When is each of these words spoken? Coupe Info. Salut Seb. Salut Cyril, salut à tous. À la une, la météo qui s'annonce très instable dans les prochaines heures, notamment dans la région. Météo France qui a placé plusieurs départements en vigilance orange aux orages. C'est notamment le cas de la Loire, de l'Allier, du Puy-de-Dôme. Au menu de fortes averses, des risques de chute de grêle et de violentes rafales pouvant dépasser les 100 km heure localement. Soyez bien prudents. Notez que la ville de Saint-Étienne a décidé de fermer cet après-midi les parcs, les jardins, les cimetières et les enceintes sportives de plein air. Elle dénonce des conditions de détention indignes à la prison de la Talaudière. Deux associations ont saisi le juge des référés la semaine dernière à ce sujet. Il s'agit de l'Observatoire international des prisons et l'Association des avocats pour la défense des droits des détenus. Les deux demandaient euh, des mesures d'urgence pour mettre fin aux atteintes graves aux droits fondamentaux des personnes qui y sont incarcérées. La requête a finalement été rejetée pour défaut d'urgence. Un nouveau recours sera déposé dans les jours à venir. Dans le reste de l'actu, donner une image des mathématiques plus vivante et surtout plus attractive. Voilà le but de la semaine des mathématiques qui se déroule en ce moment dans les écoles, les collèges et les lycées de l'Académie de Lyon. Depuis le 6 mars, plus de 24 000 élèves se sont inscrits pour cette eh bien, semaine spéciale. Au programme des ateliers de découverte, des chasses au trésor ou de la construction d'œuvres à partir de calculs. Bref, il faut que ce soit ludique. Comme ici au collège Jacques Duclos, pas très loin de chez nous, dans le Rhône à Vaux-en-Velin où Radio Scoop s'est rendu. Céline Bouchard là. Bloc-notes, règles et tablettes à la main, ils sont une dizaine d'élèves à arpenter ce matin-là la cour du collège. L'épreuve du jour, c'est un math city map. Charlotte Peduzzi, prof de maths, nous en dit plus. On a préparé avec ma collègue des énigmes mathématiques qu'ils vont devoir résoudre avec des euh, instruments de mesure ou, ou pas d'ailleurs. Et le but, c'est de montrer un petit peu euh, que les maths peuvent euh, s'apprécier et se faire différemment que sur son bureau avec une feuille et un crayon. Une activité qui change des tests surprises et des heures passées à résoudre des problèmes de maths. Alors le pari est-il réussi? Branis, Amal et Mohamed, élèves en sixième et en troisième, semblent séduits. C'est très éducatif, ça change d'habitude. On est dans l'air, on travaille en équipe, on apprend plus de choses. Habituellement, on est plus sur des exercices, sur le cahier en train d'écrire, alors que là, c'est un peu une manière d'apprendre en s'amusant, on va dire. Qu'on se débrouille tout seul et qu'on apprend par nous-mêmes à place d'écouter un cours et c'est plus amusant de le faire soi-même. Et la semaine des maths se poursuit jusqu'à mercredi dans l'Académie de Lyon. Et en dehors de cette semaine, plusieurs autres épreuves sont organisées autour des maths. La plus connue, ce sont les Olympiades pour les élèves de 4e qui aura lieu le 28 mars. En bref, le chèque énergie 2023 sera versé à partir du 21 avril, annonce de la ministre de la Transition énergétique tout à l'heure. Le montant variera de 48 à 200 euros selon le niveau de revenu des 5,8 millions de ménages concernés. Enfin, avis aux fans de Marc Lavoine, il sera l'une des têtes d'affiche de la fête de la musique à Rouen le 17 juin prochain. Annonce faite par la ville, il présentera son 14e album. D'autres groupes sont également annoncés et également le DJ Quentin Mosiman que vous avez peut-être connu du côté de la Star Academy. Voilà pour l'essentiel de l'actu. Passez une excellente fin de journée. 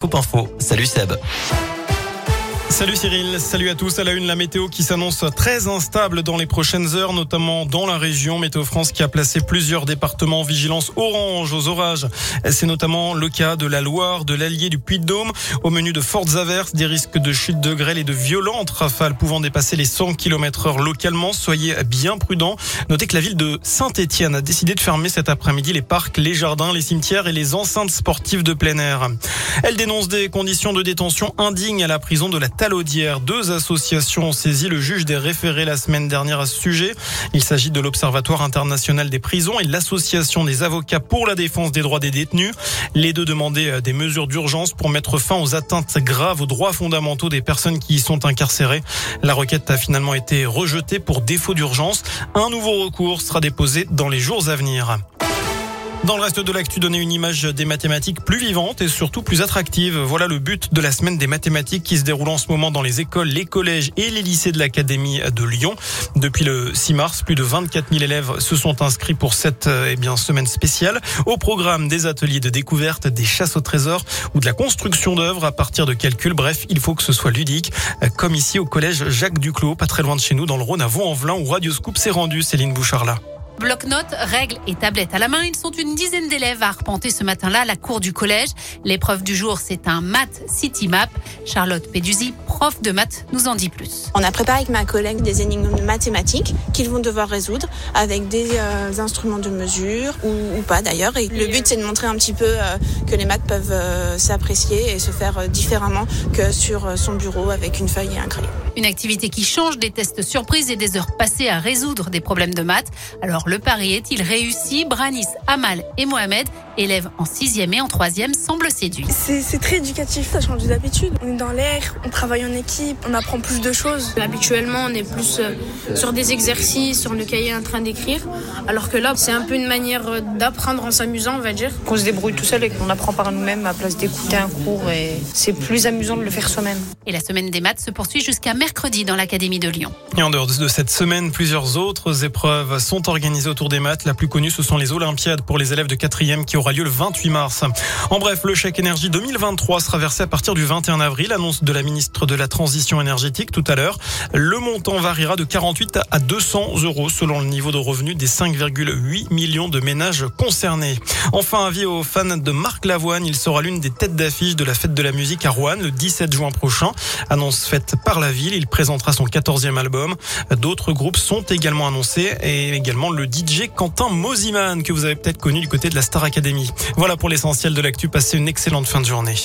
Coupe 0.00 0.16
Info. 0.16 0.48
Salut 0.58 0.86
Seb. 0.86 1.12
Salut 2.70 2.94
Cyril, 2.94 3.40
salut 3.40 3.68
à 3.68 3.74
tous. 3.74 3.98
À 3.98 4.04
la 4.04 4.12
une, 4.12 4.28
la 4.28 4.36
météo 4.36 4.68
qui 4.68 4.84
s'annonce 4.84 5.24
très 5.34 5.66
instable 5.66 6.22
dans 6.22 6.36
les 6.36 6.46
prochaines 6.46 6.94
heures, 6.94 7.12
notamment 7.12 7.66
dans 7.66 7.84
la 7.84 7.98
région. 7.98 8.38
Météo 8.38 8.64
France 8.64 8.92
qui 8.92 9.02
a 9.02 9.08
placé 9.08 9.40
plusieurs 9.40 9.86
départements 9.86 10.40
en 10.40 10.44
vigilance 10.44 10.92
orange 10.94 11.52
aux 11.52 11.66
orages. 11.66 12.06
C'est 12.48 12.66
notamment 12.66 13.12
le 13.12 13.28
cas 13.28 13.56
de 13.56 13.66
la 13.66 13.80
Loire, 13.80 14.24
de 14.24 14.34
l'Allier, 14.34 14.70
du 14.70 14.78
Puy-de-Dôme. 14.78 15.32
Au 15.64 15.70
menu 15.70 15.92
de 15.92 16.00
fortes 16.00 16.36
averses, 16.36 16.72
des 16.72 16.86
risques 16.86 17.18
de 17.18 17.32
chute 17.32 17.60
de 17.60 17.74
grêle 17.74 17.98
et 17.98 18.04
de 18.04 18.12
violentes 18.12 18.70
rafales 18.70 19.16
pouvant 19.16 19.40
dépasser 19.40 19.74
les 19.74 19.84
100 19.84 20.14
km 20.14 20.68
heure 20.68 20.78
localement. 20.78 21.32
Soyez 21.32 21.74
bien 21.84 22.18
prudents. 22.18 22.56
Notez 22.88 23.08
que 23.08 23.14
la 23.14 23.20
ville 23.20 23.36
de 23.36 23.58
Saint-Étienne 23.64 24.36
a 24.36 24.42
décidé 24.42 24.76
de 24.76 24.80
fermer 24.80 25.08
cet 25.08 25.28
après-midi 25.28 25.72
les 25.72 25.82
parcs, 25.82 26.16
les 26.18 26.34
jardins, 26.34 26.72
les 26.72 26.82
cimetières 26.82 27.26
et 27.26 27.32
les 27.32 27.56
enceintes 27.56 27.90
sportives 27.90 28.44
de 28.44 28.54
plein 28.54 28.78
air. 28.78 29.08
Elle 29.64 29.76
dénonce 29.76 30.06
des 30.06 30.28
conditions 30.28 30.72
de 30.72 30.82
détention 30.82 31.34
indignes 31.36 31.82
à 31.82 31.88
la 31.88 31.98
prison 31.98 32.28
de 32.28 32.38
la 32.38 32.48
Talaudière. 32.60 33.20
Deux 33.20 33.52
associations 33.52 34.24
ont 34.24 34.32
saisi 34.32 34.68
le 34.68 34.78
juge 34.78 35.06
des 35.06 35.16
référés 35.16 35.64
la 35.64 35.78
semaine 35.78 36.08
dernière 36.08 36.40
à 36.40 36.44
ce 36.44 36.60
sujet. 36.60 36.94
Il 37.32 37.42
s'agit 37.42 37.70
de 37.70 37.80
l'Observatoire 37.80 38.42
international 38.42 39.08
des 39.08 39.18
prisons 39.18 39.58
et 39.60 39.64
l'Association 39.64 40.44
des 40.44 40.62
avocats 40.62 41.00
pour 41.00 41.26
la 41.26 41.34
défense 41.34 41.72
des 41.72 41.80
droits 41.80 42.00
des 42.00 42.10
détenus. 42.10 42.52
Les 42.94 43.14
deux 43.14 43.24
demandaient 43.24 43.70
euh, 43.70 43.80
des 43.80 43.94
mesures 43.94 44.26
d'urgence 44.26 44.74
pour 44.74 44.90
mettre 44.90 45.16
fin 45.16 45.36
aux 45.36 45.54
atteintes 45.54 45.96
graves 45.96 46.42
aux 46.42 46.46
droits 46.46 46.74
fondamentaux 46.74 47.30
des 47.30 47.40
personnes 47.40 47.78
qui 47.78 47.94
y 47.94 47.98
sont 47.98 48.26
incarcérées. 48.26 48.82
La 49.22 49.32
requête 49.32 49.70
a 49.70 49.78
finalement 49.78 50.12
été 50.12 50.44
rejetée 50.44 50.98
pour 50.98 51.22
défaut 51.22 51.54
d'urgence. 51.54 52.02
Un 52.34 52.50
nouveau 52.50 52.84
recours 52.84 53.22
sera 53.22 53.40
déposé 53.40 53.86
dans 53.90 54.10
les 54.10 54.20
jours 54.20 54.50
à 54.50 54.56
venir. 54.56 54.98
Dans 56.04 56.16
le 56.16 56.22
reste 56.22 56.40
de 56.40 56.50
l'actu, 56.50 56.80
donner 56.80 56.98
une 56.98 57.12
image 57.12 57.42
des 57.42 57.66
mathématiques 57.66 58.24
plus 58.24 58.38
vivante 58.38 58.80
et 58.80 58.88
surtout 58.88 59.20
plus 59.20 59.42
attractive. 59.42 59.98
Voilà 59.98 60.28
le 60.28 60.38
but 60.38 60.72
de 60.72 60.80
la 60.80 60.92
semaine 60.92 61.18
des 61.18 61.26
mathématiques 61.26 61.82
qui 61.82 61.98
se 61.98 62.04
déroule 62.04 62.30
en 62.30 62.38
ce 62.38 62.48
moment 62.48 62.70
dans 62.70 62.80
les 62.80 63.02
écoles, 63.02 63.28
les 63.28 63.44
collèges 63.44 63.90
et 63.98 64.08
les 64.08 64.22
lycées 64.22 64.50
de 64.50 64.58
l'Académie 64.58 65.20
de 65.20 65.44
Lyon. 65.44 65.76
Depuis 66.16 66.44
le 66.44 66.74
6 66.74 66.94
mars, 66.94 67.22
plus 67.22 67.34
de 67.34 67.42
24 67.42 67.90
000 67.90 68.02
élèves 68.02 68.38
se 68.38 68.56
sont 68.56 68.80
inscrits 68.80 69.12
pour 69.12 69.34
cette 69.34 69.68
eh 69.68 69.96
bien, 69.96 70.16
semaine 70.16 70.46
spéciale. 70.46 71.02
Au 71.26 71.36
programme 71.36 71.86
des 71.86 72.06
ateliers 72.06 72.40
de 72.40 72.48
découverte, 72.48 73.06
des 73.06 73.24
chasses 73.24 73.56
au 73.56 73.60
trésor 73.60 74.02
ou 74.34 74.40
de 74.40 74.46
la 74.46 74.54
construction 74.54 75.14
d'œuvres 75.14 75.44
à 75.44 75.52
partir 75.52 75.84
de 75.84 75.92
calculs. 75.92 76.34
Bref, 76.34 76.64
il 76.70 76.80
faut 76.80 76.94
que 76.94 77.02
ce 77.02 77.12
soit 77.12 77.30
ludique. 77.30 77.72
Comme 78.16 78.34
ici 78.34 78.58
au 78.58 78.64
collège 78.64 79.10
Jacques 79.10 79.38
Duclos, 79.38 79.74
pas 79.74 79.86
très 79.86 80.02
loin 80.02 80.16
de 80.16 80.20
chez 80.20 80.34
nous, 80.34 80.46
dans 80.46 80.56
le 80.56 80.62
Rhône 80.62 80.80
à 80.80 80.86
Vaux-en-Velin 80.86 81.34
où 81.34 81.44
Radio 81.44 81.72
Scoop 81.72 81.98
s'est 81.98 82.10
rendu. 82.10 82.42
Céline 82.42 82.72
Bouchard 82.72 83.04
là. 83.04 83.16
Bloc-notes, 83.60 84.14
règles 84.18 84.56
et 84.66 84.74
tablettes 84.74 85.12
à 85.12 85.18
la 85.18 85.28
main, 85.28 85.42
ils 85.44 85.54
sont 85.54 85.70
une 85.70 85.94
dizaine 85.94 86.28
d'élèves 86.28 86.62
à 86.62 86.68
arpenter 86.68 87.10
ce 87.10 87.22
matin-là 87.24 87.66
la 87.66 87.76
cour 87.76 88.00
du 88.00 88.14
collège. 88.14 88.48
L'épreuve 88.86 89.22
du 89.22 89.36
jour, 89.36 89.58
c'est 89.58 89.86
un 89.86 90.00
math 90.00 90.40
city 90.48 90.88
map. 90.88 91.10
Charlotte 91.44 91.92
Peduzzi, 91.92 92.32
prof 92.60 92.82
de 92.82 92.92
maths, 92.92 93.24
nous 93.32 93.48
en 93.48 93.54
dit 93.54 93.70
plus. 93.70 94.10
On 94.14 94.22
a 94.22 94.30
préparé 94.30 94.58
avec 94.58 94.68
ma 94.68 94.84
collègue 94.84 95.22
des 95.22 95.40
énigmes 95.40 95.82
mathématiques 95.82 96.54
qu'ils 96.74 96.90
vont 96.90 96.98
devoir 96.98 97.26
résoudre 97.26 97.66
avec 97.94 98.28
des 98.28 98.50
euh, 98.52 98.98
instruments 98.98 99.38
de 99.38 99.48
mesure 99.48 100.12
ou, 100.22 100.58
ou 100.58 100.60
pas 100.60 100.82
d'ailleurs. 100.82 101.16
Et 101.16 101.28
le 101.28 101.46
but, 101.46 101.66
c'est 101.66 101.78
de 101.78 101.84
montrer 101.84 102.06
un 102.06 102.16
petit 102.16 102.34
peu 102.34 102.44
euh, 102.44 102.76
que 103.06 103.16
les 103.16 103.24
maths 103.24 103.46
peuvent 103.48 103.72
euh, 103.72 104.18
s'apprécier 104.18 104.92
et 104.92 104.98
se 104.98 105.10
faire 105.10 105.48
différemment 105.48 106.06
que 106.34 106.52
sur 106.52 106.98
son 106.98 107.14
bureau 107.14 107.48
avec 107.48 107.80
une 107.80 107.88
feuille 107.88 108.14
et 108.14 108.18
un 108.18 108.28
crayon. 108.28 108.50
Une 108.76 108.84
activité 108.84 109.30
qui 109.30 109.42
change 109.42 109.78
des 109.78 109.90
tests 109.90 110.20
surprises 110.20 110.70
et 110.70 110.76
des 110.76 110.98
heures 110.98 111.16
passées 111.16 111.48
à 111.48 111.58
résoudre 111.58 112.10
des 112.10 112.20
problèmes 112.20 112.52
de 112.52 112.62
maths. 112.62 112.88
Alors 113.22 113.48
le 113.48 113.58
pari 113.58 113.94
est-il 113.94 114.20
réussi? 114.20 114.84
Branis, 114.84 115.26
Amal 115.46 115.82
et 115.96 116.04
Mohamed, 116.04 116.46
élèves 116.76 117.08
en 117.16 117.24
sixième 117.24 117.72
et 117.72 117.80
en 117.80 117.88
troisième, 117.88 118.34
semblent 118.34 118.70
séduits. 118.70 119.06
C'est 119.08 119.60
très 119.60 119.76
éducatif, 119.76 120.30
ça 120.30 120.40
change 120.40 120.64
d'habitude. 120.64 121.14
On 121.22 121.32
est 121.32 121.36
dans 121.36 121.52
l'air, 121.52 121.96
on 122.04 122.10
travaille 122.10 122.44
en 122.50 122.56
équipe, 122.56 122.96
on 123.08 123.14
apprend 123.14 123.40
plus 123.40 123.60
de 123.60 123.72
choses. 123.72 124.14
Habituellement, 124.20 124.86
on 124.86 124.94
est 124.94 125.02
plus 125.02 125.40
sur 125.94 126.12
des 126.12 126.32
exercices, 126.32 127.00
sur 127.00 127.14
le 127.14 127.24
cahier 127.24 127.54
en 127.54 127.62
train 127.62 127.80
d'écrire, 127.80 128.20
alors 128.66 128.88
que 128.88 128.96
là, 128.96 129.12
c'est 129.16 129.32
un 129.32 129.42
peu 129.42 129.54
une 129.54 129.66
manière 129.66 130.22
d'apprendre 130.38 130.84
en 130.84 130.90
s'amusant, 130.90 131.36
on 131.36 131.40
va 131.40 131.52
dire. 131.52 131.70
Qu'on 131.86 131.96
se 131.96 132.04
débrouille 132.04 132.34
tout 132.34 132.44
seul 132.44 132.64
et 132.64 132.70
qu'on 132.70 132.90
apprend 132.90 133.12
par 133.12 133.32
nous-mêmes 133.32 133.66
à 133.66 133.74
place 133.74 133.96
d'écouter 133.96 134.36
un 134.36 134.48
cours 134.48 134.88
et 134.90 135.20
c'est 135.32 135.52
plus 135.52 135.86
amusant 135.86 136.16
de 136.16 136.22
le 136.22 136.30
faire 136.30 136.48
soi-même. 136.48 136.78
Et 137.06 137.12
la 137.12 137.20
semaine 137.20 137.50
des 137.50 137.60
maths 137.60 137.80
se 137.80 137.90
poursuit 137.90 138.20
jusqu'à 138.20 138.54
mercredi 138.54 139.04
dans 139.04 139.16
l'Académie 139.16 139.58
de 139.58 139.68
Lyon. 139.68 139.92
Et 140.16 140.22
en 140.22 140.30
dehors 140.30 140.46
de 140.46 140.68
cette 140.68 140.90
semaine, 140.90 141.30
plusieurs 141.30 141.76
autres 141.76 142.24
épreuves 142.24 142.78
sont 142.78 143.08
organisées 143.08 143.48
autour 143.48 143.68
des 143.68 143.80
maths. 143.80 144.04
La 144.04 144.14
plus 144.14 144.28
connue, 144.28 144.50
ce 144.50 144.62
sont 144.62 144.76
les 144.76 144.92
Olympiades 144.92 145.42
pour 145.42 145.58
les 145.58 145.72
élèves 145.72 145.86
de 145.86 145.94
4e 145.94 146.44
qui 146.44 146.56
aura 146.56 146.72
lieu 146.72 146.84
le 146.84 146.90
28 146.90 147.30
mars. 147.30 147.64
En 148.10 148.18
bref, 148.18 148.40
le 148.44 148.54
chèque 148.54 148.78
énergie 148.78 149.10
2023 149.10 149.80
sera 149.80 149.98
versé 149.98 150.22
à 150.22 150.26
partir 150.26 150.54
du 150.54 150.64
21 150.64 151.00
avril, 151.00 151.32
annonce 151.32 151.62
de 151.62 151.72
la 151.72 151.82
ministre 151.82 152.26
de 152.26 152.34
la 152.40 152.48
Transition 152.48 153.00
énergétique 153.00 153.52
tout 153.52 153.64
à 153.66 153.76
l'heure. 153.76 153.98
Le 154.34 154.58
montant 154.58 154.98
variera 154.98 155.36
de 155.36 155.44
48 155.44 156.00
à 156.10 156.18
200 156.18 156.82
euros 156.82 157.08
selon 157.08 157.40
le 157.40 157.46
niveau 157.46 157.70
de 157.70 157.76
revenu 157.76 158.14
des 158.14 158.26
5,8 158.26 159.32
millions 159.32 159.68
de 159.68 159.78
ménages 159.78 160.24
concernés. 160.36 160.98
Enfin, 161.32 161.66
avis 161.66 161.84
aux 161.84 162.02
fans 162.02 162.36
de 162.36 162.50
Marc 162.50 162.86
Lavoine, 162.86 163.26
il 163.26 163.36
sera 163.36 163.60
l'une 163.60 163.78
des 163.78 163.90
têtes 163.90 164.16
d'affiche 164.16 164.56
de 164.56 164.64
la 164.64 164.74
fête 164.74 164.94
de 164.94 165.02
la 165.02 165.12
musique 165.12 165.44
à 165.44 165.50
Rouen 165.50 165.76
le 165.80 165.90
17 165.90 166.32
juin 166.32 166.50
prochain. 166.50 166.92
Annonce 167.28 167.66
faite 167.66 167.94
par 168.04 168.20
la 168.20 168.32
ville, 168.32 168.54
il 168.54 168.66
présentera 168.66 169.12
son 169.12 169.26
14e 169.26 169.78
album. 169.78 170.16
D'autres 170.58 170.92
groupes 170.92 171.18
sont 171.18 171.42
également 171.42 171.86
annoncés 171.86 172.34
et 172.42 172.72
également 172.72 173.10
le 173.10 173.24
DJ 173.24 173.68
Quentin 173.74 174.08
Mosiman 174.08 174.82
que 174.82 174.92
vous 174.92 175.04
avez 175.04 175.16
peut-être 175.16 175.38
connu 175.38 175.60
du 175.60 175.68
côté 175.68 175.90
de 175.90 175.94
la 175.94 176.02
Star 176.02 176.24
Academy. 176.24 176.70
Voilà 176.96 177.16
pour 177.16 177.28
l'essentiel 177.28 177.74
de 177.74 177.80
l'actu. 177.82 178.08
Passez 178.08 178.38
une 178.38 178.48
excellente 178.48 178.86
fin 178.86 179.00
de 179.00 179.06
journée. 179.06 179.36